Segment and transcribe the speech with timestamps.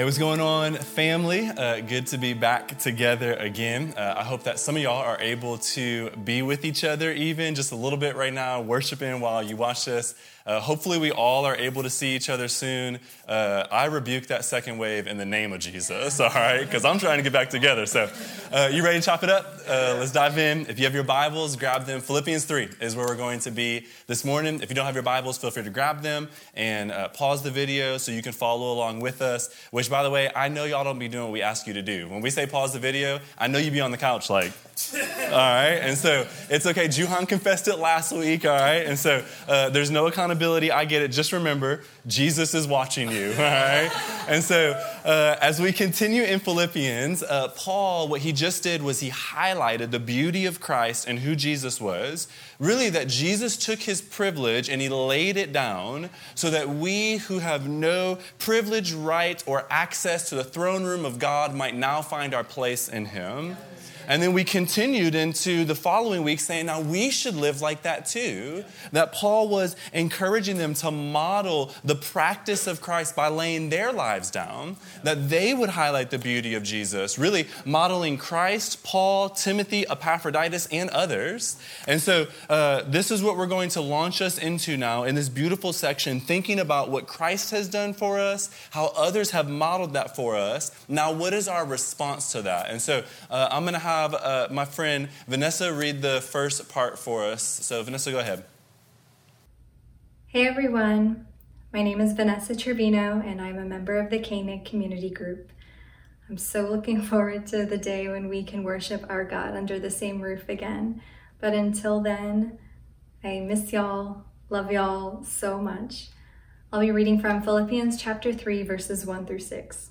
[0.00, 1.46] Hey, what's going on, family?
[1.46, 3.92] Uh, good to be back together again.
[3.98, 7.54] Uh, I hope that some of y'all are able to be with each other, even
[7.54, 10.14] just a little bit right now, worshiping while you watch this.
[10.46, 12.98] Uh, hopefully, we all are able to see each other soon.
[13.28, 16.64] Uh, I rebuke that second wave in the name of Jesus, all right?
[16.64, 17.84] Because I'm trying to get back together.
[17.84, 18.10] So,
[18.50, 19.44] uh, you ready to chop it up?
[19.68, 20.64] Uh, let's dive in.
[20.66, 22.00] If you have your Bibles, grab them.
[22.00, 24.62] Philippians 3 is where we're going to be this morning.
[24.62, 27.98] If you don't have your Bibles, feel free to grab them and pause the video
[27.98, 29.54] so you can follow along with us.
[29.70, 31.82] Which, by the way, I know y'all don't be doing what we ask you to
[31.82, 32.08] do.
[32.08, 34.52] When we say pause the video, I know you be on the couch like,
[34.94, 35.78] all right?
[35.82, 36.88] And so it's okay.
[36.88, 38.86] Juhan confessed it last week, all right?
[38.86, 40.72] And so uh, there's no accountability.
[40.72, 41.08] I get it.
[41.08, 43.90] Just remember, Jesus is watching you, all right?
[44.28, 44.72] And so
[45.04, 49.90] uh, as we continue in Philippians, uh, Paul, what he just did was he highlighted
[49.90, 52.28] the beauty of Christ and who Jesus was.
[52.58, 57.38] Really, that Jesus took his privilege and he laid it down so that we who
[57.38, 62.34] have no privilege, right, or access to the throne room of God might now find
[62.34, 63.56] our place in him.
[64.10, 68.06] And then we continued into the following week saying, now we should live like that
[68.06, 68.64] too.
[68.90, 74.32] That Paul was encouraging them to model the practice of Christ by laying their lives
[74.32, 80.66] down, that they would highlight the beauty of Jesus, really modeling Christ, Paul, Timothy, Epaphroditus,
[80.72, 81.62] and others.
[81.86, 85.28] And so uh, this is what we're going to launch us into now in this
[85.28, 90.16] beautiful section, thinking about what Christ has done for us, how others have modeled that
[90.16, 90.72] for us.
[90.88, 92.70] Now, what is our response to that?
[92.70, 96.68] And so uh, I'm going to have have uh, my friend Vanessa read the first
[96.68, 97.42] part for us.
[97.42, 98.44] So, Vanessa, go ahead.
[100.26, 101.26] Hey, everyone.
[101.72, 105.52] My name is Vanessa Trevino, and I'm a member of the Koenig Community Group.
[106.28, 109.90] I'm so looking forward to the day when we can worship our God under the
[109.90, 111.02] same roof again.
[111.40, 112.58] But until then,
[113.22, 116.08] I miss y'all, love y'all so much.
[116.72, 119.90] I'll be reading from Philippians chapter 3, verses 1 through 6.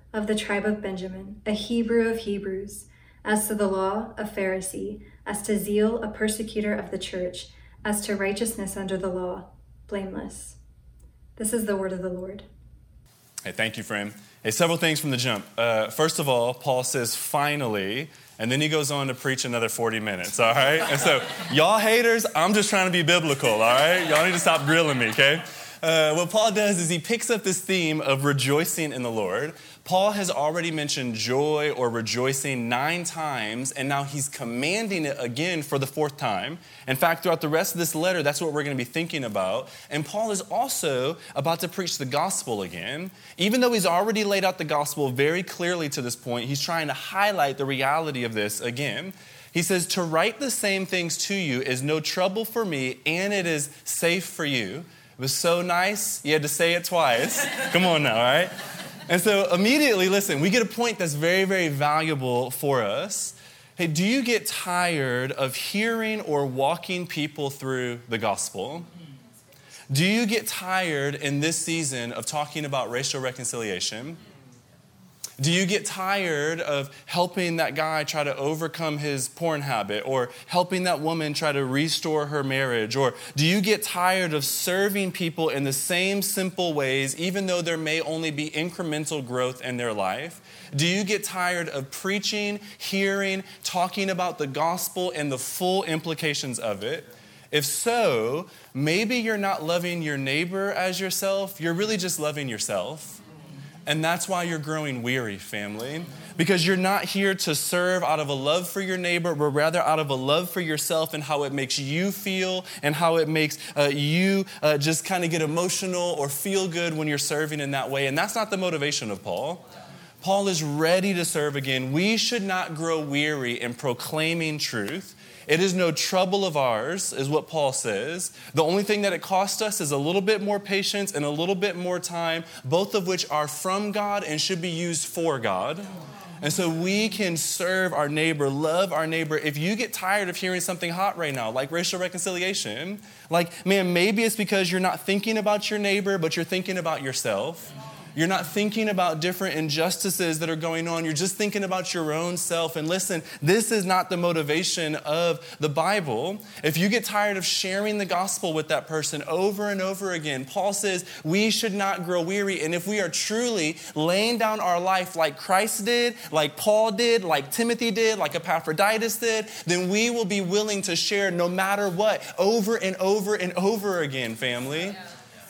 [0.13, 2.85] of the tribe of Benjamin, a Hebrew of Hebrews,
[3.23, 7.47] as to the law, a Pharisee, as to zeal, a persecutor of the church,
[7.85, 9.45] as to righteousness under the law,
[9.87, 10.55] blameless.
[11.37, 12.43] This is the word of the Lord.
[13.43, 14.13] Hey, thank you, friend.
[14.43, 15.45] Hey, several things from the jump.
[15.57, 19.69] Uh, first of all, Paul says, finally, and then he goes on to preach another
[19.69, 20.79] 40 minutes, all right?
[20.79, 24.07] And so, y'all haters, I'm just trying to be biblical, all right?
[24.07, 25.43] Y'all need to stop grilling me, okay?
[25.81, 29.53] Uh, what Paul does is he picks up this theme of rejoicing in the Lord.
[29.83, 35.63] Paul has already mentioned joy or rejoicing nine times, and now he's commanding it again
[35.63, 36.59] for the fourth time.
[36.87, 39.23] In fact, throughout the rest of this letter, that's what we're going to be thinking
[39.23, 39.69] about.
[39.89, 43.09] And Paul is also about to preach the gospel again.
[43.39, 46.87] Even though he's already laid out the gospel very clearly to this point, he's trying
[46.87, 49.13] to highlight the reality of this again.
[49.51, 53.33] He says, To write the same things to you is no trouble for me, and
[53.33, 54.85] it is safe for you.
[55.21, 57.45] Was so nice, you had to say it twice.
[57.73, 58.49] Come on now, all right?
[59.07, 63.35] And so immediately, listen, we get a point that's very, very valuable for us.
[63.75, 68.83] Hey, do you get tired of hearing or walking people through the gospel?
[69.91, 74.17] Do you get tired in this season of talking about racial reconciliation?
[75.41, 80.29] Do you get tired of helping that guy try to overcome his porn habit or
[80.45, 82.95] helping that woman try to restore her marriage?
[82.95, 87.63] Or do you get tired of serving people in the same simple ways, even though
[87.63, 90.41] there may only be incremental growth in their life?
[90.75, 96.59] Do you get tired of preaching, hearing, talking about the gospel and the full implications
[96.59, 97.03] of it?
[97.51, 103.20] If so, maybe you're not loving your neighbor as yourself, you're really just loving yourself.
[103.87, 106.05] And that's why you're growing weary, family.
[106.37, 109.79] Because you're not here to serve out of a love for your neighbor, but rather
[109.79, 113.27] out of a love for yourself and how it makes you feel and how it
[113.27, 117.59] makes uh, you uh, just kind of get emotional or feel good when you're serving
[117.59, 118.07] in that way.
[118.07, 119.65] And that's not the motivation of Paul.
[120.21, 121.91] Paul is ready to serve again.
[121.91, 125.15] We should not grow weary in proclaiming truth.
[125.47, 128.31] It is no trouble of ours, is what Paul says.
[128.53, 131.29] The only thing that it costs us is a little bit more patience and a
[131.29, 135.39] little bit more time, both of which are from God and should be used for
[135.39, 135.85] God.
[136.43, 139.37] And so we can serve our neighbor, love our neighbor.
[139.37, 142.99] If you get tired of hearing something hot right now, like racial reconciliation,
[143.29, 147.03] like, man, maybe it's because you're not thinking about your neighbor, but you're thinking about
[147.03, 147.71] yourself.
[148.15, 151.05] You're not thinking about different injustices that are going on.
[151.05, 152.75] You're just thinking about your own self.
[152.75, 156.41] And listen, this is not the motivation of the Bible.
[156.63, 160.45] If you get tired of sharing the gospel with that person over and over again,
[160.45, 162.61] Paul says we should not grow weary.
[162.61, 167.23] And if we are truly laying down our life like Christ did, like Paul did,
[167.23, 171.89] like Timothy did, like Epaphroditus did, then we will be willing to share no matter
[171.89, 174.95] what over and over and over again, family.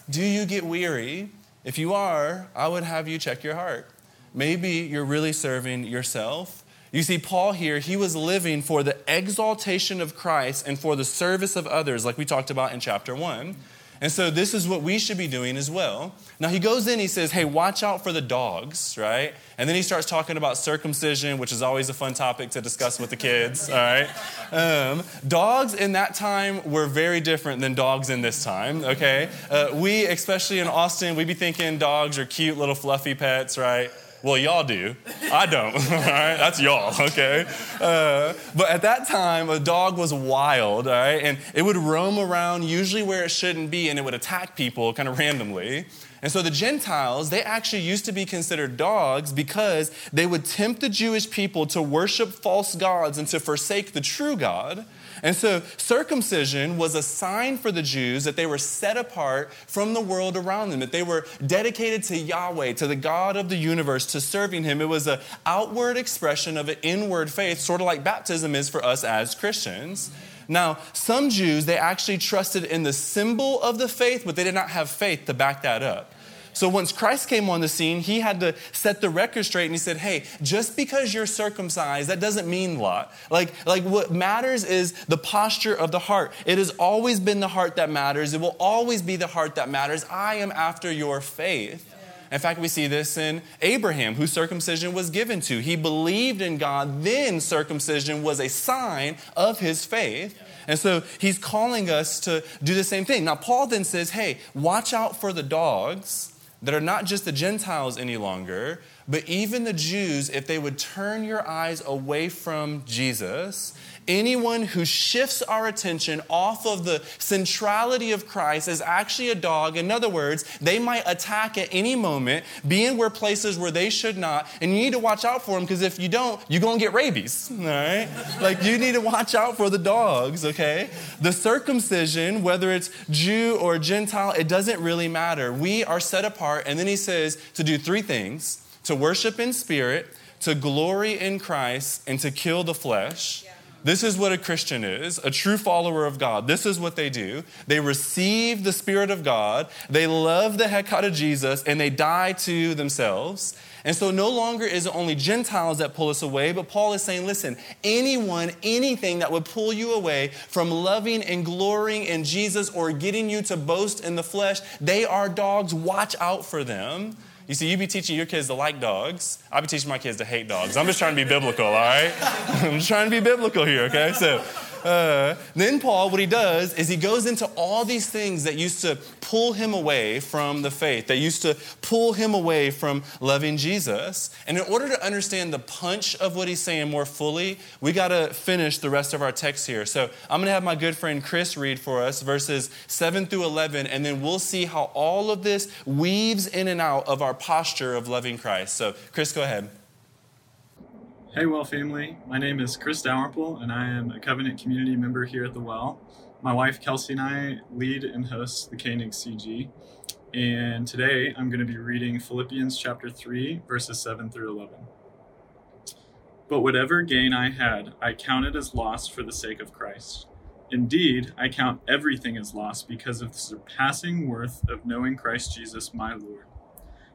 [0.10, 1.32] Do you get weary?
[1.64, 3.90] If you are, I would have you check your heart.
[4.34, 6.64] Maybe you're really serving yourself.
[6.92, 11.06] You see, Paul here, he was living for the exaltation of Christ and for the
[11.06, 13.56] service of others, like we talked about in chapter one.
[14.02, 16.16] And so this is what we should be doing as well.
[16.40, 19.36] Now he goes in, he says, Hey, watch out for the dogs, right?
[19.60, 23.00] And then he starts talking about circumcision, which is always a fun topic to discuss
[23.00, 24.10] with the kids, all right?
[24.52, 29.30] Um, dogs in that time were very different than dogs in this time, okay?
[29.52, 33.92] Uh, we, especially in Austin, we'd be thinking dogs are cute little fluffy pets, right?
[34.24, 34.96] Well, y'all do.
[35.32, 35.74] I don't.
[35.76, 36.94] All right, that's y'all.
[37.08, 37.46] Okay.
[37.80, 40.88] Uh, but at that time, a dog was wild.
[40.88, 44.14] All right, and it would roam around, usually where it shouldn't be, and it would
[44.14, 45.86] attack people kind of randomly.
[46.22, 50.82] And so the Gentiles, they actually used to be considered dogs because they would tempt
[50.82, 54.86] the Jewish people to worship false gods and to forsake the true God.
[55.24, 59.94] And so circumcision was a sign for the Jews that they were set apart from
[59.94, 63.56] the world around them, that they were dedicated to Yahweh, to the God of the
[63.56, 64.82] universe, to serving Him.
[64.82, 68.84] It was an outward expression of an inward faith, sort of like baptism is for
[68.84, 70.12] us as Christians.
[70.48, 74.56] Now, some Jews, they actually trusted in the symbol of the faith, but they did
[74.56, 76.11] not have faith to back that up.
[76.54, 79.74] So once Christ came on the scene, he had to set the record straight and
[79.74, 83.14] he said, Hey, just because you're circumcised, that doesn't mean a lot.
[83.30, 86.34] Like, like what matters is the posture of the heart.
[86.46, 88.34] It has always been the heart that matters.
[88.34, 90.06] It will always be the heart that matters.
[90.10, 91.88] I am after your faith.
[92.32, 95.60] In fact, we see this in Abraham, whose circumcision was given to.
[95.60, 100.40] He believed in God, then circumcision was a sign of his faith.
[100.66, 103.26] And so he's calling us to do the same thing.
[103.26, 106.31] Now, Paul then says, hey, watch out for the dogs
[106.62, 110.78] that are not just the Gentiles any longer, but even the Jews, if they would
[110.78, 113.74] turn your eyes away from Jesus,
[114.08, 119.78] anyone who shifts our attention off of the centrality of Christ is actually a dog.
[119.78, 123.90] In other words, they might attack at any moment, be in where places where they
[123.90, 126.62] should not, and you need to watch out for them because if you don't, you're
[126.62, 128.08] going to get rabies, all right?
[128.42, 130.90] like you need to watch out for the dogs, okay?
[131.22, 135.54] The circumcision, whether it's Jew or Gentile, it doesn't really matter.
[135.54, 139.54] We are set apart, and then he says to do three things to worship in
[139.54, 140.08] spirit,
[140.42, 143.44] to glory in Christ, and to kill the flesh.
[143.44, 143.51] Yeah.
[143.84, 146.48] This is what a Christian is, a true follower of God.
[146.48, 147.44] This is what they do.
[147.66, 151.90] They receive the Spirit of God, they love the heck out of Jesus, and they
[151.90, 153.56] die to themselves.
[153.84, 157.02] And so no longer is it only Gentiles that pull us away, but Paul is
[157.02, 162.70] saying, listen, anyone, anything that would pull you away from loving and glorying in Jesus
[162.70, 165.74] or getting you to boast in the flesh, they are dogs.
[165.74, 167.18] Watch out for them.
[167.48, 169.40] You see, you be teaching your kids to like dogs.
[169.52, 170.78] I be teaching my kids to hate dogs.
[170.78, 172.14] I'm just trying to be biblical, all right?
[172.22, 174.14] I'm just trying to be biblical here, okay?
[174.14, 174.44] So,
[174.86, 178.82] uh, then Paul, what he does is he goes into all these things that used
[178.82, 183.58] to pull him away from the faith, that used to pull him away from loving
[183.58, 184.30] Jesus.
[184.48, 188.10] And in order to understand the punch of what he's saying more fully, we got
[188.10, 189.86] to finish the rest of our text here.
[189.86, 193.46] So I'm going to have my good friend Chris read for us verses 7 through
[193.46, 197.34] 11, and then we'll see how all of this weaves in and out of our
[197.34, 198.76] posture of loving Christ.
[198.76, 199.70] So, Chris, go ahead.
[201.34, 202.18] Hey, Well family.
[202.28, 205.62] My name is Chris Dalrymple, and I am a Covenant community member here at the
[205.62, 206.02] Well.
[206.42, 209.70] My wife Kelsey and I lead and host the Koenig CG.
[210.34, 214.76] And today I'm going to be reading Philippians chapter 3, verses 7 through 11.
[216.50, 220.28] But whatever gain I had, I counted as loss for the sake of Christ.
[220.70, 225.94] Indeed, I count everything as loss because of the surpassing worth of knowing Christ Jesus
[225.94, 226.51] my Lord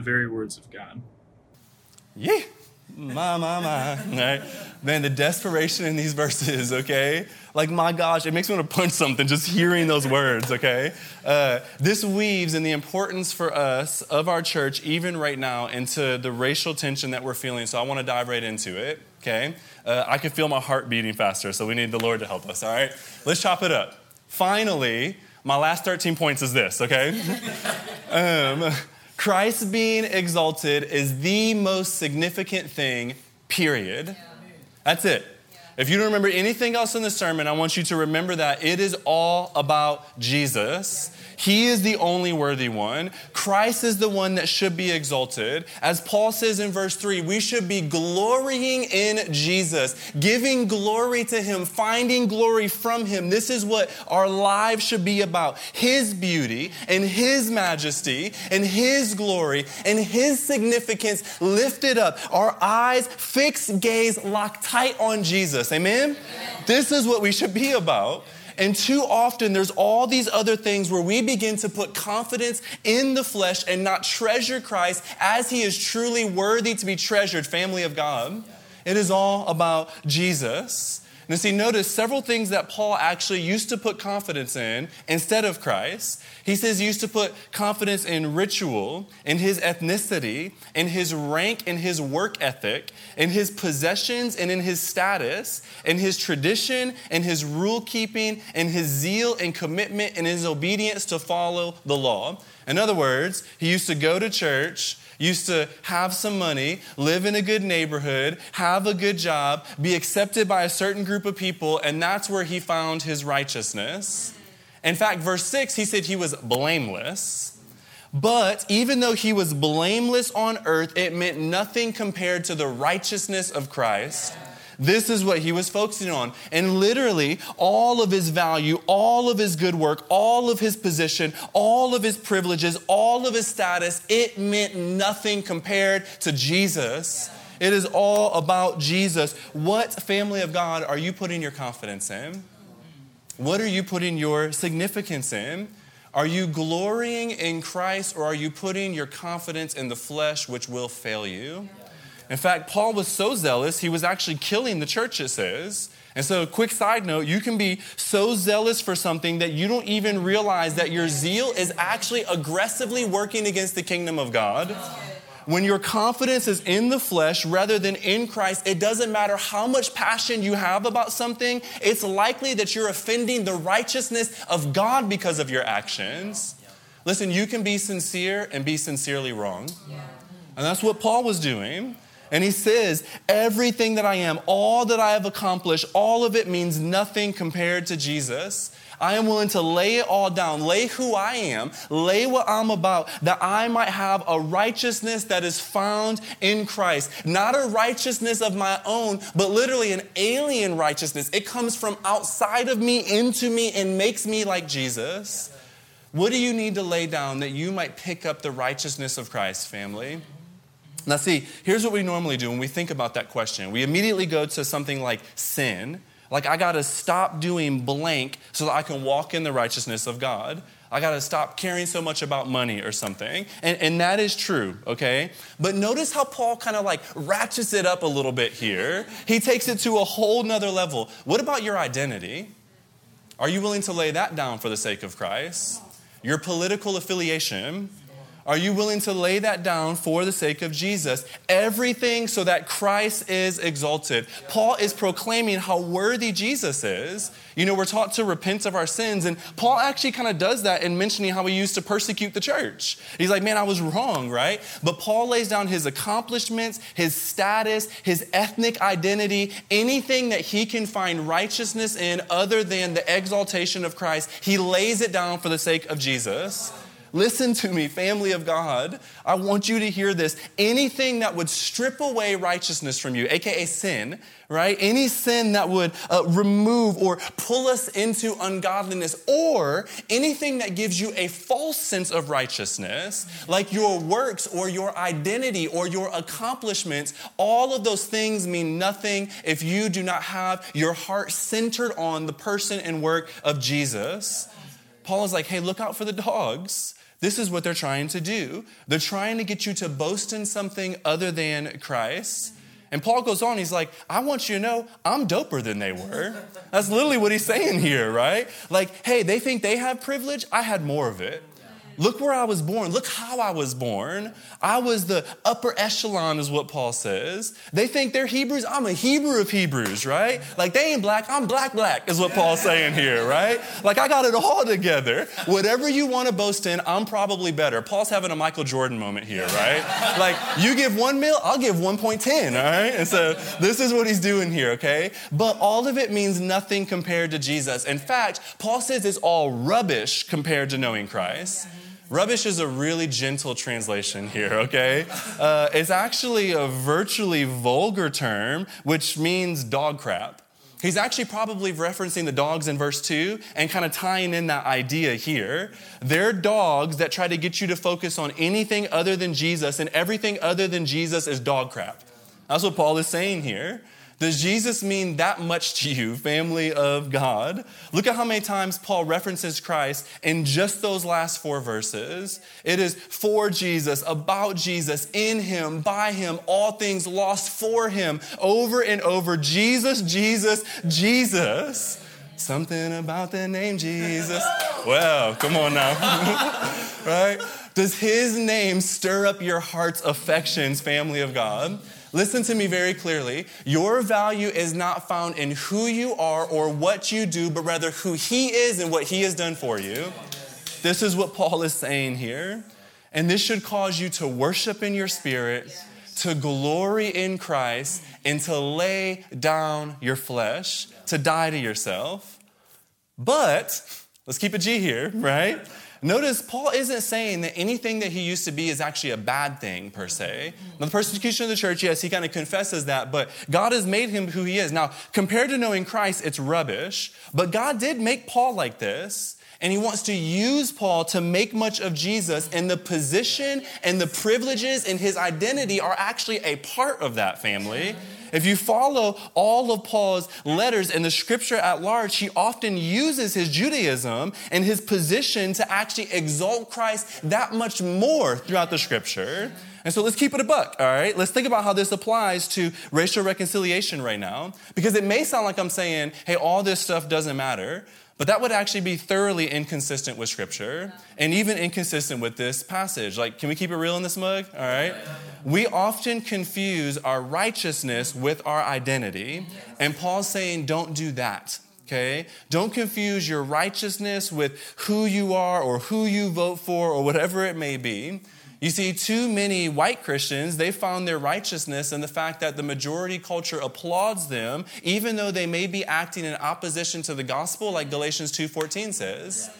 [0.00, 1.00] the very words of God.
[2.16, 2.40] Yeah.
[2.96, 4.04] My, my, my.
[4.06, 4.42] Right?
[4.82, 7.26] Man, the desperation in these verses, okay?
[7.54, 10.92] Like, my gosh, it makes me want to punch something just hearing those words, okay?
[11.24, 16.18] Uh, this weaves in the importance for us of our church, even right now, into
[16.18, 17.66] the racial tension that we're feeling.
[17.66, 19.54] So I want to dive right into it, okay?
[19.84, 22.48] Uh, I can feel my heart beating faster, so we need the Lord to help
[22.48, 22.90] us, all right?
[23.24, 23.96] Let's chop it up.
[24.26, 27.20] Finally, my last 13 points is this, okay?
[28.10, 28.72] um,
[29.20, 33.12] Christ being exalted is the most significant thing,
[33.48, 34.16] period.
[34.82, 35.26] That's it.
[35.76, 38.64] If you don't remember anything else in the sermon, I want you to remember that
[38.64, 41.14] it is all about Jesus.
[41.40, 43.12] He is the only worthy one.
[43.32, 45.64] Christ is the one that should be exalted.
[45.80, 51.40] As Paul says in verse 3, we should be glorying in Jesus, giving glory to
[51.40, 53.30] Him, finding glory from Him.
[53.30, 59.14] This is what our lives should be about His beauty and His majesty and His
[59.14, 62.18] glory and His significance lifted up.
[62.30, 65.72] Our eyes, fixed gaze, locked tight on Jesus.
[65.72, 66.10] Amen?
[66.10, 66.16] Amen.
[66.66, 68.26] This is what we should be about.
[68.60, 73.14] And too often, there's all these other things where we begin to put confidence in
[73.14, 77.84] the flesh and not treasure Christ as he is truly worthy to be treasured, family
[77.84, 78.44] of God.
[78.84, 81.00] It is all about Jesus.
[81.30, 85.60] Now, see, notice several things that Paul actually used to put confidence in instead of
[85.60, 86.20] Christ.
[86.42, 91.68] He says he used to put confidence in ritual, in his ethnicity, in his rank,
[91.68, 97.22] in his work ethic, in his possessions, and in his status, in his tradition, in
[97.22, 102.40] his rule keeping, in his zeal and commitment, and his obedience to follow the law.
[102.66, 107.24] In other words, he used to go to church used to have some money, live
[107.24, 111.36] in a good neighborhood, have a good job, be accepted by a certain group of
[111.36, 114.34] people, and that's where he found his righteousness.
[114.82, 117.58] In fact, verse 6, he said he was blameless.
[118.12, 123.50] But even though he was blameless on earth, it meant nothing compared to the righteousness
[123.50, 124.32] of Christ.
[124.80, 126.32] This is what he was focusing on.
[126.50, 131.34] And literally, all of his value, all of his good work, all of his position,
[131.52, 137.28] all of his privileges, all of his status, it meant nothing compared to Jesus.
[137.60, 139.34] It is all about Jesus.
[139.52, 142.42] What family of God are you putting your confidence in?
[143.36, 145.68] What are you putting your significance in?
[146.14, 150.70] Are you glorying in Christ or are you putting your confidence in the flesh, which
[150.70, 151.68] will fail you?
[152.30, 155.90] In fact, Paul was so zealous, he was actually killing the church, it says.
[156.14, 159.66] And so, a quick side note you can be so zealous for something that you
[159.66, 164.76] don't even realize that your zeal is actually aggressively working against the kingdom of God.
[165.46, 169.66] When your confidence is in the flesh rather than in Christ, it doesn't matter how
[169.66, 175.08] much passion you have about something, it's likely that you're offending the righteousness of God
[175.08, 176.54] because of your actions.
[177.04, 179.68] Listen, you can be sincere and be sincerely wrong.
[180.56, 181.96] And that's what Paul was doing.
[182.30, 186.48] And he says, Everything that I am, all that I have accomplished, all of it
[186.48, 188.70] means nothing compared to Jesus.
[189.00, 192.70] I am willing to lay it all down, lay who I am, lay what I'm
[192.70, 197.24] about, that I might have a righteousness that is found in Christ.
[197.24, 201.30] Not a righteousness of my own, but literally an alien righteousness.
[201.32, 205.50] It comes from outside of me into me and makes me like Jesus.
[206.12, 209.30] What do you need to lay down that you might pick up the righteousness of
[209.30, 210.20] Christ, family?
[211.06, 213.70] Now, see, here's what we normally do when we think about that question.
[213.70, 218.66] We immediately go to something like sin, like I got to stop doing blank so
[218.66, 220.62] that I can walk in the righteousness of God.
[220.92, 223.46] I got to stop caring so much about money or something.
[223.62, 225.30] And, and that is true, okay?
[225.58, 229.06] But notice how Paul kind of like ratchets it up a little bit here.
[229.26, 231.08] He takes it to a whole nother level.
[231.24, 232.50] What about your identity?
[233.38, 235.80] Are you willing to lay that down for the sake of Christ?
[236.22, 237.88] Your political affiliation,
[238.46, 241.24] are you willing to lay that down for the sake of Jesus?
[241.48, 244.26] Everything so that Christ is exalted.
[244.48, 247.30] Paul is proclaiming how worthy Jesus is.
[247.56, 250.62] You know, we're taught to repent of our sins, and Paul actually kind of does
[250.62, 252.98] that in mentioning how he used to persecute the church.
[253.18, 254.60] He's like, man, I was wrong, right?
[254.82, 260.86] But Paul lays down his accomplishments, his status, his ethnic identity, anything that he can
[260.86, 264.30] find righteousness in other than the exaltation of Christ.
[264.42, 266.72] He lays it down for the sake of Jesus.
[267.12, 269.00] Listen to me, family of God.
[269.26, 270.36] I want you to hear this.
[270.58, 274.76] Anything that would strip away righteousness from you, aka sin, right?
[274.78, 281.00] Any sin that would uh, remove or pull us into ungodliness, or anything that gives
[281.00, 287.12] you a false sense of righteousness, like your works or your identity or your accomplishments,
[287.36, 292.26] all of those things mean nothing if you do not have your heart centered on
[292.26, 294.48] the person and work of Jesus.
[295.02, 296.94] Paul is like, hey, look out for the dogs.
[297.20, 298.64] This is what they're trying to do.
[298.88, 302.54] They're trying to get you to boast in something other than Christ.
[302.92, 305.92] And Paul goes on, he's like, I want you to know I'm doper than they
[305.92, 306.34] were.
[306.72, 308.48] That's literally what he's saying here, right?
[308.68, 310.44] Like, hey, they think they have privilege.
[310.50, 311.42] I had more of it.
[312.00, 312.92] Look where I was born.
[312.92, 314.32] Look how I was born.
[314.62, 317.54] I was the upper echelon, is what Paul says.
[317.74, 318.64] They think they're Hebrews.
[318.64, 320.40] I'm a Hebrew of Hebrews, right?
[320.56, 321.26] Like they ain't black.
[321.28, 323.60] I'm black, black, is what Paul's saying here, right?
[323.84, 325.28] Like I got it all together.
[325.44, 327.82] Whatever you want to boast in, I'm probably better.
[327.82, 330.16] Paul's having a Michael Jordan moment here, right?
[330.18, 332.94] Like you give one mil, I'll give 1.10, all right?
[332.94, 335.10] And so this is what he's doing here, okay?
[335.32, 337.84] But all of it means nothing compared to Jesus.
[337.84, 341.68] In fact, Paul says it's all rubbish compared to knowing Christ.
[342.10, 345.06] Rubbish is a really gentle translation here, okay?
[345.38, 350.42] Uh, it's actually a virtually vulgar term, which means dog crap.
[350.82, 354.66] He's actually probably referencing the dogs in verse 2 and kind of tying in that
[354.66, 355.70] idea here.
[356.00, 359.88] They're dogs that try to get you to focus on anything other than Jesus, and
[359.90, 362.02] everything other than Jesus is dog crap.
[362.48, 363.82] That's what Paul is saying here.
[364.20, 367.64] Does Jesus mean that much to you, family of God?
[367.90, 372.38] Look at how many times Paul references Christ in just those last four verses.
[372.62, 378.20] It is for Jesus, about Jesus, in Him, by Him, all things lost for Him,
[378.38, 379.38] over and over.
[379.38, 382.06] Jesus, Jesus, Jesus.
[382.36, 384.44] Something about the name Jesus.
[384.86, 385.94] Well, come on now.
[387.06, 387.38] right?
[387.72, 391.80] Does His name stir up your heart's affections, family of God?
[392.12, 393.46] Listen to me very clearly.
[393.64, 397.90] Your value is not found in who you are or what you do, but rather
[397.90, 400.12] who He is and what He has done for you.
[400.82, 402.64] This is what Paul is saying here.
[403.12, 405.76] And this should cause you to worship in your spirit,
[406.16, 412.38] to glory in Christ, and to lay down your flesh, to die to yourself.
[413.18, 413.82] But,
[414.26, 415.60] let's keep a G here, right?
[416.02, 419.60] Notice Paul isn't saying that anything that he used to be is actually a bad
[419.60, 420.54] thing per se.
[420.78, 423.86] Now, the persecution of the church, yes, he kind of confesses that, but God has
[423.86, 424.72] made him who he is.
[424.72, 429.36] Now, compared to knowing Christ, it's rubbish, but God did make Paul like this.
[429.62, 434.00] And he wants to use Paul to make much of Jesus, and the position and
[434.00, 437.94] the privileges and his identity are actually a part of that family.
[438.32, 443.34] If you follow all of Paul's letters and the scripture at large, he often uses
[443.34, 449.52] his Judaism and his position to actually exalt Christ that much more throughout the scripture.
[449.84, 451.16] And so let's keep it a buck, all right?
[451.16, 454.52] Let's think about how this applies to racial reconciliation right now.
[454.74, 457.84] Because it may sound like I'm saying, hey, all this stuff doesn't matter.
[458.20, 463.16] But that would actually be thoroughly inconsistent with Scripture and even inconsistent with this passage.
[463.16, 464.44] Like, can we keep it real in this mug?
[464.52, 464.94] All right.
[465.42, 469.46] We often confuse our righteousness with our identity.
[469.78, 471.60] And Paul's saying, don't do that.
[471.86, 472.26] Okay?
[472.50, 477.46] Don't confuse your righteousness with who you are or who you vote for or whatever
[477.46, 478.20] it may be.
[478.60, 482.62] You see, too many white Christians, they found their righteousness in the fact that the
[482.62, 487.72] majority culture applauds them, even though they may be acting in opposition to the gospel,
[487.72, 489.50] like Galatians 2.14 says.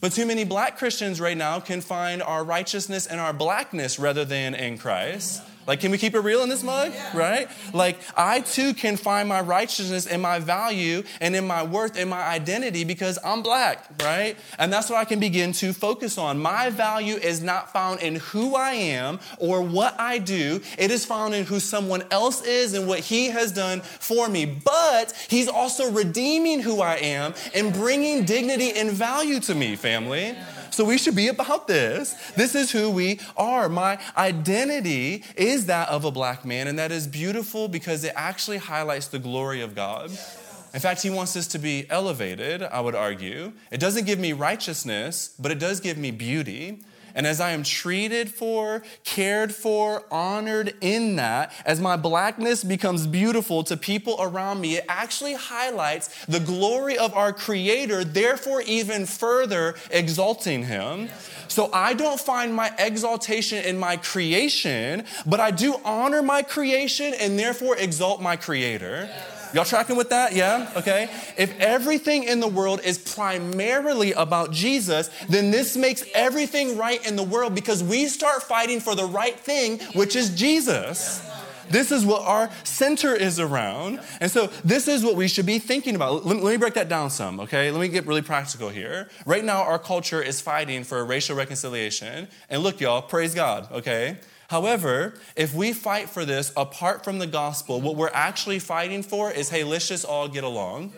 [0.00, 4.24] But too many black Christians right now can find our righteousness and our blackness rather
[4.24, 5.42] than in Christ.
[5.66, 6.92] Like, can we keep it real in this mug?
[7.14, 7.48] Right?
[7.72, 12.10] Like, I too can find my righteousness and my value and in my worth and
[12.10, 14.36] my identity because I'm black, right?
[14.58, 16.38] And that's what I can begin to focus on.
[16.38, 21.04] My value is not found in who I am or what I do, it is
[21.04, 24.44] found in who someone else is and what he has done for me.
[24.44, 30.36] But he's also redeeming who I am and bringing dignity and value to me, family.
[30.74, 32.14] So we should be about this.
[32.32, 33.68] This is who we are.
[33.68, 38.56] My identity is that of a black man, and that is beautiful because it actually
[38.56, 40.10] highlights the glory of God.
[40.10, 43.52] In fact, he wants us to be elevated, I would argue.
[43.70, 46.80] It doesn't give me righteousness, but it does give me beauty.
[47.14, 53.06] And as I am treated for, cared for, honored in that, as my blackness becomes
[53.06, 59.06] beautiful to people around me, it actually highlights the glory of our Creator, therefore, even
[59.06, 61.08] further exalting Him.
[61.48, 67.14] So I don't find my exaltation in my creation, but I do honor my creation
[67.14, 69.08] and therefore exalt my Creator.
[69.54, 70.32] Y'all tracking with that?
[70.32, 70.68] Yeah?
[70.76, 71.08] Okay.
[71.38, 77.16] If everything in the world is primarily about Jesus, then this makes everything right in
[77.16, 81.22] the world because we start fighting for the right thing, which is Jesus.
[81.70, 84.00] This is what our center is around.
[84.20, 86.26] And so, this is what we should be thinking about.
[86.26, 87.70] Let, me break that down some, okay?
[87.70, 89.08] Let me get really practical here.
[89.24, 92.28] Right now, our culture is fighting for racial reconciliation.
[92.50, 94.18] And look, y'all, praise God, okay?
[94.48, 99.30] However, if we fight for this apart from the gospel, what we're actually fighting for
[99.30, 100.92] is hey, let's just all get along.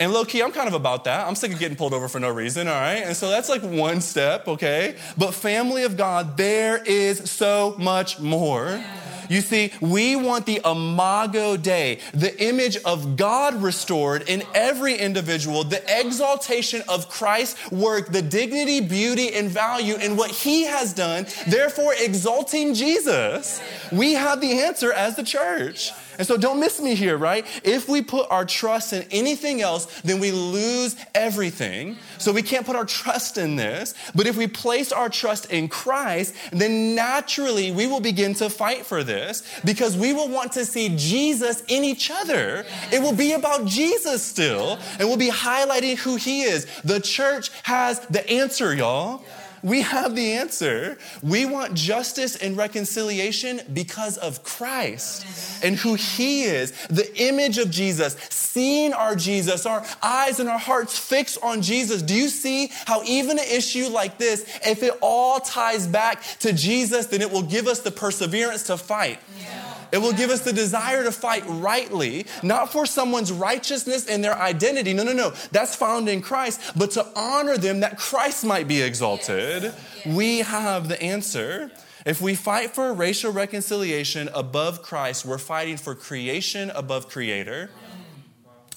[0.00, 1.26] And low key, I'm kind of about that.
[1.26, 3.02] I'm sick of getting pulled over for no reason, all right?
[3.04, 4.94] And so that's like one step, okay?
[5.16, 8.80] But family of God, there is so much more.
[9.28, 15.64] You see, we want the imago Dei, the image of God restored in every individual,
[15.64, 21.26] the exaltation of Christ's work, the dignity, beauty, and value in what he has done,
[21.46, 23.60] therefore exalting Jesus.
[23.92, 25.92] We have the answer as the church.
[26.18, 27.46] And so don't miss me here, right?
[27.62, 31.96] If we put our trust in anything else, then we lose everything.
[32.18, 33.94] So we can't put our trust in this.
[34.16, 38.84] But if we place our trust in Christ, then naturally we will begin to fight
[38.84, 39.17] for this
[39.64, 42.64] because we will want to see Jesus in each other.
[42.92, 46.66] It will be about Jesus still, and we'll be highlighting who he is.
[46.82, 49.22] The church has the answer, y'all.
[49.62, 50.98] We have the answer.
[51.22, 57.70] We want justice and reconciliation because of Christ and who He is, the image of
[57.70, 62.02] Jesus, seeing our Jesus, our eyes and our hearts fixed on Jesus.
[62.02, 66.52] Do you see how even an issue like this, if it all ties back to
[66.52, 69.18] Jesus, then it will give us the perseverance to fight.
[69.40, 69.67] Yeah.
[69.90, 74.36] It will give us the desire to fight rightly, not for someone's righteousness and their
[74.36, 74.92] identity.
[74.92, 75.30] No, no, no.
[75.50, 79.62] That's found in Christ, but to honor them that Christ might be exalted.
[79.62, 79.74] Yes.
[80.04, 80.16] Yes.
[80.16, 81.70] We have the answer.
[82.04, 87.70] If we fight for racial reconciliation above Christ, we're fighting for creation above creator.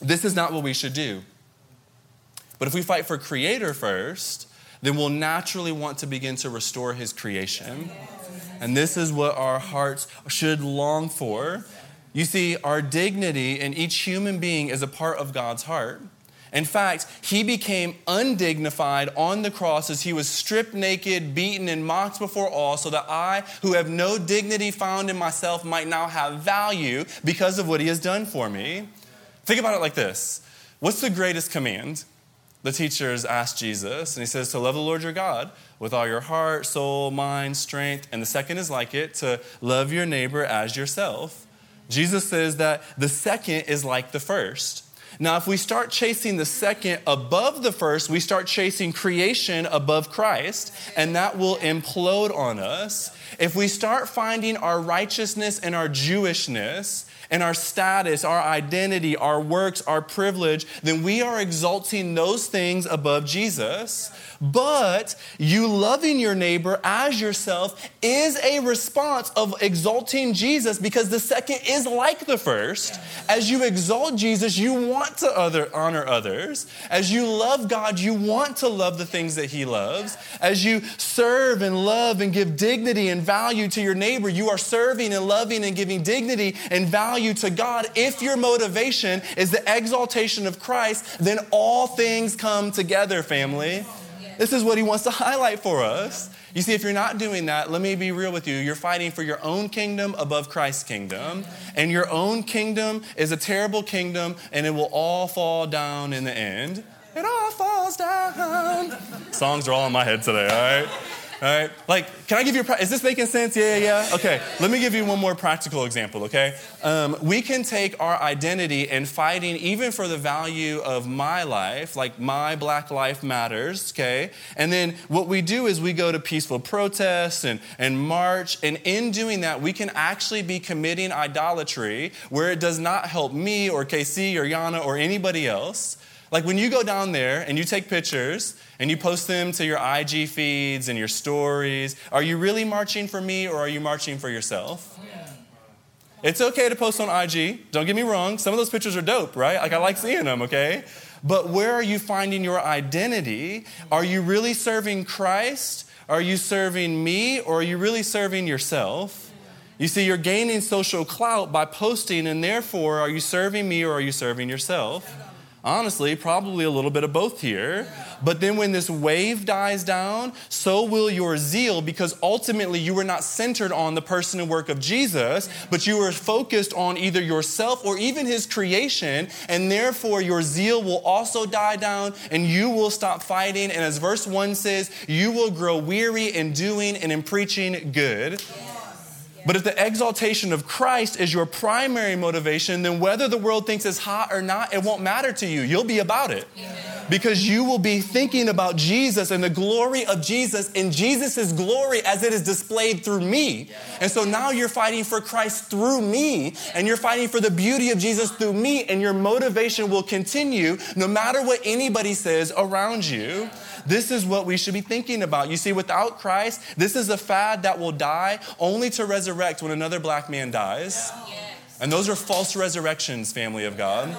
[0.01, 1.21] This is not what we should do.
[2.57, 4.47] But if we fight for creator first,
[4.81, 7.89] then we'll naturally want to begin to restore his creation.
[8.61, 11.65] And this is what our hearts should long for.
[12.13, 16.03] You see, our dignity in each human being is a part of God's heart.
[16.53, 21.85] In fact, he became undignified on the cross as he was stripped naked, beaten, and
[21.85, 26.07] mocked before all, so that I, who have no dignity found in myself, might now
[26.07, 28.89] have value because of what he has done for me.
[29.45, 30.45] Think about it like this
[30.79, 32.03] What's the greatest command?
[32.63, 36.07] The teachers asked Jesus, and he says, To love the Lord your God with all
[36.07, 38.07] your heart, soul, mind, strength.
[38.11, 41.47] And the second is like it, to love your neighbor as yourself.
[41.89, 44.85] Jesus says that the second is like the first.
[45.19, 50.09] Now, if we start chasing the second above the first, we start chasing creation above
[50.09, 53.15] Christ, and that will implode on us.
[53.39, 59.39] If we start finding our righteousness and our Jewishness and our status, our identity, our
[59.39, 64.11] works, our privilege, then we are exalting those things above Jesus.
[64.41, 71.19] But you loving your neighbor as yourself is a response of exalting Jesus because the
[71.19, 72.99] second is like the first.
[73.29, 76.67] As you exalt Jesus, you want to other, honor others.
[76.89, 80.17] As you love God, you want to love the things that He loves.
[80.39, 84.57] As you serve and love and give dignity and value to your neighbor, you are
[84.57, 87.87] serving and loving and giving dignity and value to God.
[87.95, 93.85] If your motivation is the exaltation of Christ, then all things come together, family.
[94.37, 96.30] This is what he wants to highlight for us.
[96.53, 98.55] You see, if you're not doing that, let me be real with you.
[98.55, 101.45] You're fighting for your own kingdom above Christ's kingdom.
[101.75, 106.23] And your own kingdom is a terrible kingdom, and it will all fall down in
[106.23, 106.83] the end.
[107.15, 108.97] It all falls down.
[109.31, 111.20] Songs are all in my head today, all right?
[111.41, 111.71] All right?
[111.87, 113.57] Like, can I give you a, is this making sense?
[113.57, 114.15] Yeah, yeah, yeah.
[114.15, 116.55] Okay, let me give you one more practical example, okay?
[116.83, 121.95] Um, we can take our identity and fighting even for the value of my life,
[121.95, 124.29] like my black life matters, okay?
[124.55, 128.79] And then what we do is we go to peaceful protests and, and march, and
[128.83, 133.67] in doing that, we can actually be committing idolatry where it does not help me
[133.67, 135.97] or KC or Yana or anybody else.
[136.31, 139.63] Like when you go down there and you take pictures and you post them to
[139.63, 143.79] your IG feeds and your stories, are you really marching for me or are you
[143.79, 144.99] marching for yourself?
[146.23, 147.69] It's okay to post on IG.
[147.69, 148.39] Don't get me wrong.
[148.39, 149.57] Some of those pictures are dope, right?
[149.57, 150.83] Like I like seeing them, okay?
[151.23, 153.65] But where are you finding your identity?
[153.91, 155.87] Are you really serving Christ?
[156.09, 159.31] Are you serving me or are you really serving yourself?
[159.77, 163.93] You see, you're gaining social clout by posting, and therefore, are you serving me or
[163.93, 165.11] are you serving yourself?
[165.63, 167.87] Honestly, probably a little bit of both here.
[168.23, 173.03] But then when this wave dies down, so will your zeal because ultimately you were
[173.03, 177.21] not centered on the person and work of Jesus, but you were focused on either
[177.21, 179.27] yourself or even his creation.
[179.49, 183.69] And therefore, your zeal will also die down and you will stop fighting.
[183.69, 188.41] And as verse 1 says, you will grow weary in doing and in preaching good.
[188.41, 188.70] Yeah.
[189.45, 193.85] But if the exaltation of Christ is your primary motivation, then whether the world thinks
[193.85, 195.61] it's hot or not, it won't matter to you.
[195.61, 196.47] You'll be about it.
[197.09, 202.01] Because you will be thinking about Jesus and the glory of Jesus and Jesus' glory
[202.05, 203.69] as it is displayed through me.
[203.99, 207.91] And so now you're fighting for Christ through me, and you're fighting for the beauty
[207.91, 213.03] of Jesus through me, and your motivation will continue no matter what anybody says around
[213.03, 213.49] you.
[213.85, 215.49] This is what we should be thinking about.
[215.49, 219.71] You see, without Christ, this is a fad that will die only to resurrect when
[219.71, 221.11] another black man dies.
[221.79, 224.15] And those are false resurrections, family of God.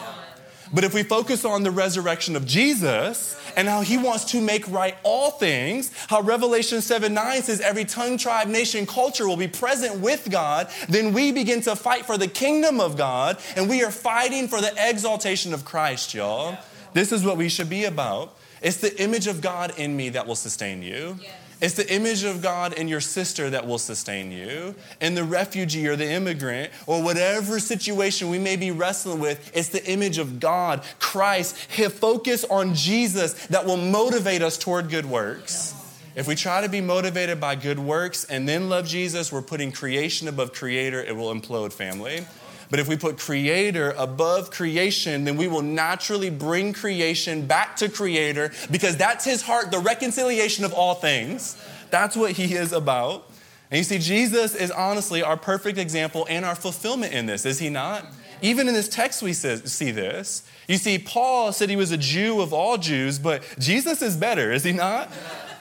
[0.74, 4.66] But if we focus on the resurrection of Jesus and how he wants to make
[4.68, 9.48] right all things, how Revelation 7 9 says every tongue, tribe, nation, culture will be
[9.48, 13.84] present with God, then we begin to fight for the kingdom of God and we
[13.84, 16.56] are fighting for the exaltation of Christ, y'all.
[16.94, 18.34] This is what we should be about.
[18.62, 21.18] It's the image of God in me that will sustain you.
[21.60, 25.86] It's the image of God in your sister that will sustain you, in the refugee
[25.86, 29.52] or the immigrant, or whatever situation we may be wrestling with.
[29.54, 34.90] It's the image of God, Christ, His focus on Jesus that will motivate us toward
[34.90, 35.72] good works.
[36.16, 39.70] If we try to be motivated by good works and then love Jesus, we're putting
[39.70, 42.26] creation above creator, it will implode, family.
[42.72, 47.90] But if we put creator above creation, then we will naturally bring creation back to
[47.90, 51.62] creator because that's his heart, the reconciliation of all things.
[51.90, 53.30] That's what he is about.
[53.70, 57.58] And you see, Jesus is honestly our perfect example and our fulfillment in this, is
[57.58, 58.06] he not?
[58.40, 60.42] Even in this text, we see this.
[60.66, 64.50] You see, Paul said he was a Jew of all Jews, but Jesus is better,
[64.50, 65.10] is he not?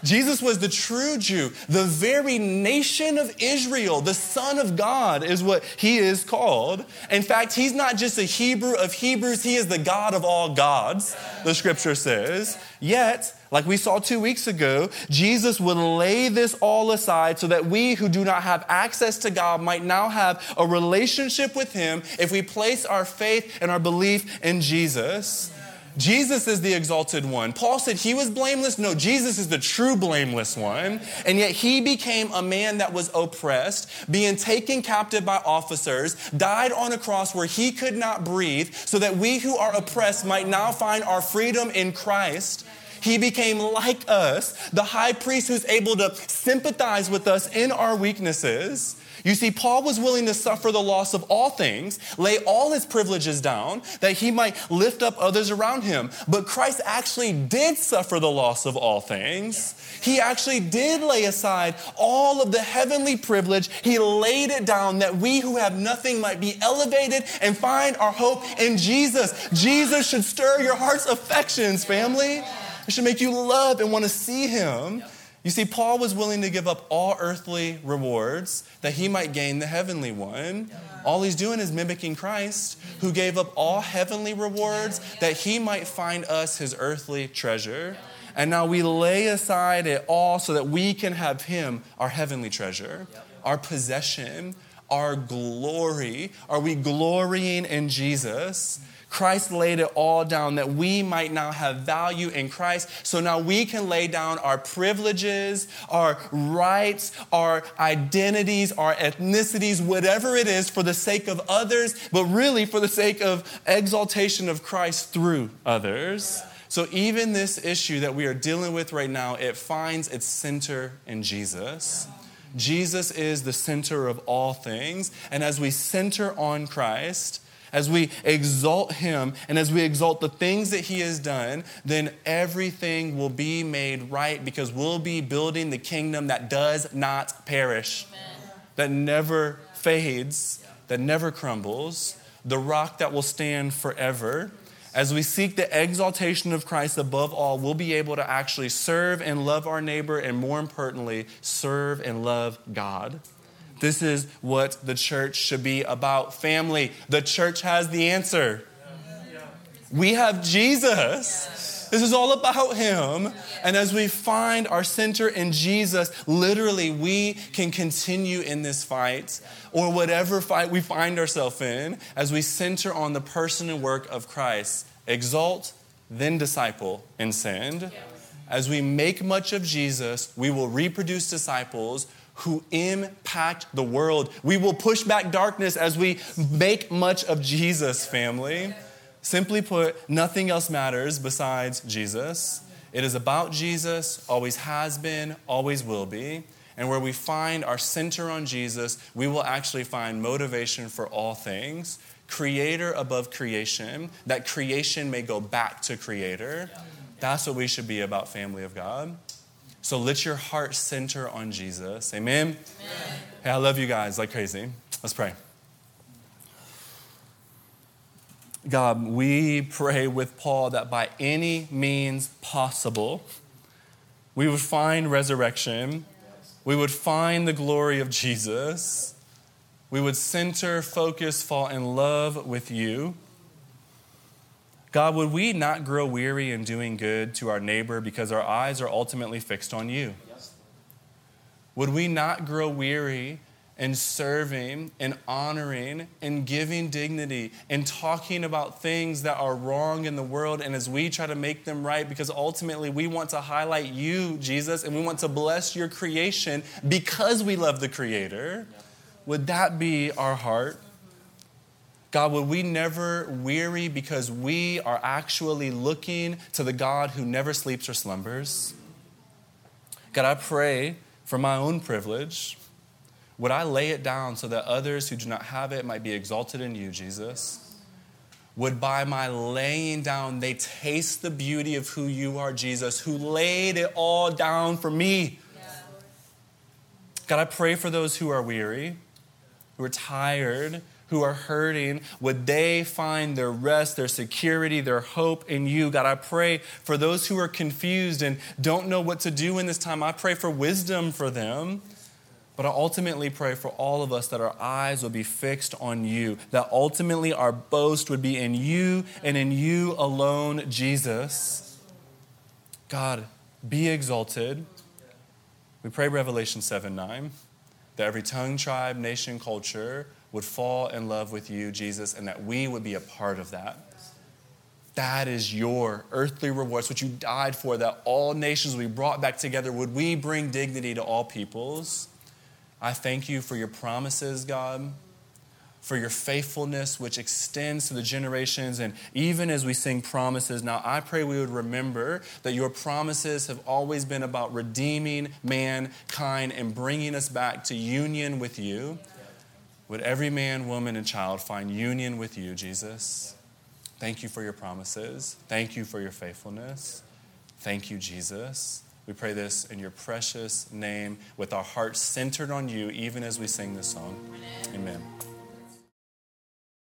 [0.03, 5.43] Jesus was the true Jew, the very nation of Israel, the Son of God is
[5.43, 6.85] what he is called.
[7.09, 10.53] In fact, he's not just a Hebrew of Hebrews, he is the God of all
[10.53, 12.57] gods, the scripture says.
[12.79, 17.65] Yet, like we saw two weeks ago, Jesus would lay this all aside so that
[17.65, 22.01] we who do not have access to God might now have a relationship with him
[22.17, 25.51] if we place our faith and our belief in Jesus.
[25.97, 27.53] Jesus is the exalted one.
[27.53, 28.77] Paul said he was blameless.
[28.77, 31.01] No, Jesus is the true blameless one.
[31.25, 36.71] And yet he became a man that was oppressed, being taken captive by officers, died
[36.71, 40.47] on a cross where he could not breathe, so that we who are oppressed might
[40.47, 42.65] now find our freedom in Christ.
[43.01, 47.95] He became like us, the high priest who's able to sympathize with us in our
[47.95, 48.95] weaknesses.
[49.23, 52.85] You see, Paul was willing to suffer the loss of all things, lay all his
[52.85, 56.11] privileges down, that he might lift up others around him.
[56.27, 59.75] But Christ actually did suffer the loss of all things.
[60.01, 63.69] He actually did lay aside all of the heavenly privilege.
[63.83, 68.11] He laid it down that we who have nothing might be elevated and find our
[68.11, 69.49] hope in Jesus.
[69.53, 72.43] Jesus should stir your heart's affections, family.
[72.87, 75.03] It should make you love and want to see him.
[75.43, 79.57] You see, Paul was willing to give up all earthly rewards that he might gain
[79.57, 80.69] the heavenly one.
[81.03, 85.87] All he's doing is mimicking Christ, who gave up all heavenly rewards that he might
[85.87, 87.97] find us his earthly treasure.
[88.35, 92.51] And now we lay aside it all so that we can have him, our heavenly
[92.51, 93.07] treasure,
[93.43, 94.55] our possession,
[94.91, 96.31] our glory.
[96.49, 98.79] Are we glorying in Jesus?
[99.11, 102.89] Christ laid it all down that we might now have value in Christ.
[103.05, 110.37] So now we can lay down our privileges, our rights, our identities, our ethnicities, whatever
[110.37, 114.63] it is, for the sake of others, but really for the sake of exaltation of
[114.63, 116.41] Christ through others.
[116.69, 120.93] So even this issue that we are dealing with right now, it finds its center
[121.05, 122.07] in Jesus.
[122.55, 125.11] Jesus is the center of all things.
[125.29, 127.41] And as we center on Christ,
[127.73, 132.13] as we exalt him and as we exalt the things that he has done, then
[132.25, 138.05] everything will be made right because we'll be building the kingdom that does not perish,
[138.09, 138.51] Amen.
[138.75, 144.51] that never fades, that never crumbles, the rock that will stand forever.
[144.93, 149.21] As we seek the exaltation of Christ above all, we'll be able to actually serve
[149.21, 153.21] and love our neighbor, and more importantly, serve and love God.
[153.81, 156.35] This is what the church should be about.
[156.35, 158.63] Family, the church has the answer.
[159.91, 161.89] We have Jesus.
[161.89, 163.33] This is all about Him.
[163.63, 169.41] And as we find our center in Jesus, literally, we can continue in this fight
[169.73, 174.07] or whatever fight we find ourselves in as we center on the person and work
[174.11, 174.87] of Christ.
[175.07, 175.73] Exalt,
[176.09, 177.91] then disciple, and send.
[178.47, 182.05] As we make much of Jesus, we will reproduce disciples
[182.41, 184.31] who impact the world.
[184.43, 186.19] We will push back darkness as we
[186.51, 188.73] make much of Jesus, family.
[189.21, 192.61] Simply put, nothing else matters besides Jesus.
[192.93, 196.43] It is about Jesus, always has been, always will be.
[196.77, 201.35] And where we find our center on Jesus, we will actually find motivation for all
[201.35, 201.99] things.
[202.27, 206.71] Creator above creation, that creation may go back to Creator.
[207.19, 209.15] That's what we should be about, family of God.
[209.81, 212.13] So let your heart center on Jesus.
[212.13, 212.47] Amen?
[212.47, 212.57] Amen?
[213.43, 214.69] Hey, I love you guys like crazy.
[215.01, 215.33] Let's pray.
[218.69, 223.23] God, we pray with Paul that by any means possible,
[224.33, 226.05] We would find resurrection.
[226.63, 229.15] We would find the glory of Jesus.
[229.89, 233.15] We would center, focus, fall in love with you.
[234.91, 238.81] God, would we not grow weary in doing good to our neighbor because our eyes
[238.81, 240.13] are ultimately fixed on you?
[241.75, 243.39] Would we not grow weary
[243.77, 250.17] in serving and honoring and giving dignity and talking about things that are wrong in
[250.17, 253.39] the world and as we try to make them right because ultimately we want to
[253.39, 258.67] highlight you, Jesus, and we want to bless your creation because we love the Creator?
[259.25, 260.77] Would that be our heart?
[262.11, 267.53] God, would we never weary because we are actually looking to the God who never
[267.53, 268.73] sleeps or slumbers?
[270.11, 272.57] God, I pray for my own privilege.
[273.37, 276.11] Would I lay it down so that others who do not have it might be
[276.11, 277.75] exalted in you, Jesus?
[278.57, 283.17] Would by my laying down they taste the beauty of who you are, Jesus, who
[283.17, 285.39] laid it all down for me?
[287.27, 288.97] God, I pray for those who are weary,
[289.77, 295.47] who are tired, who are hurting, would they find their rest, their security, their hope
[295.51, 295.91] in you?
[295.91, 299.65] God, I pray for those who are confused and don't know what to do in
[299.65, 300.01] this time.
[300.01, 301.81] I pray for wisdom for them.
[302.55, 306.05] But I ultimately pray for all of us that our eyes will be fixed on
[306.05, 311.79] you, that ultimately our boast would be in you and in you alone, Jesus.
[312.87, 313.25] God,
[313.67, 314.65] be exalted.
[315.81, 317.31] We pray Revelation 7 9,
[317.95, 322.43] that every tongue, tribe, nation, culture would fall in love with you, Jesus, and that
[322.43, 323.77] we would be a part of that.
[324.95, 329.37] That is your earthly rewards, what you died for, that all nations be brought back
[329.37, 329.71] together.
[329.71, 332.09] Would we bring dignity to all peoples?
[332.81, 334.91] I thank you for your promises, God,
[335.81, 338.79] for your faithfulness, which extends to the generations.
[338.79, 343.47] And even as we sing promises, now I pray we would remember that your promises
[343.47, 348.99] have always been about redeeming mankind and bringing us back to union with you.
[349.91, 353.35] Would every man, woman, and child find union with you, Jesus?
[353.99, 355.35] Thank you for your promises.
[355.49, 357.03] Thank you for your faithfulness.
[357.59, 358.83] Thank you, Jesus.
[359.05, 363.37] We pray this in your precious name with our hearts centered on you, even as
[363.37, 364.15] we sing this song.
[364.73, 365.03] Amen.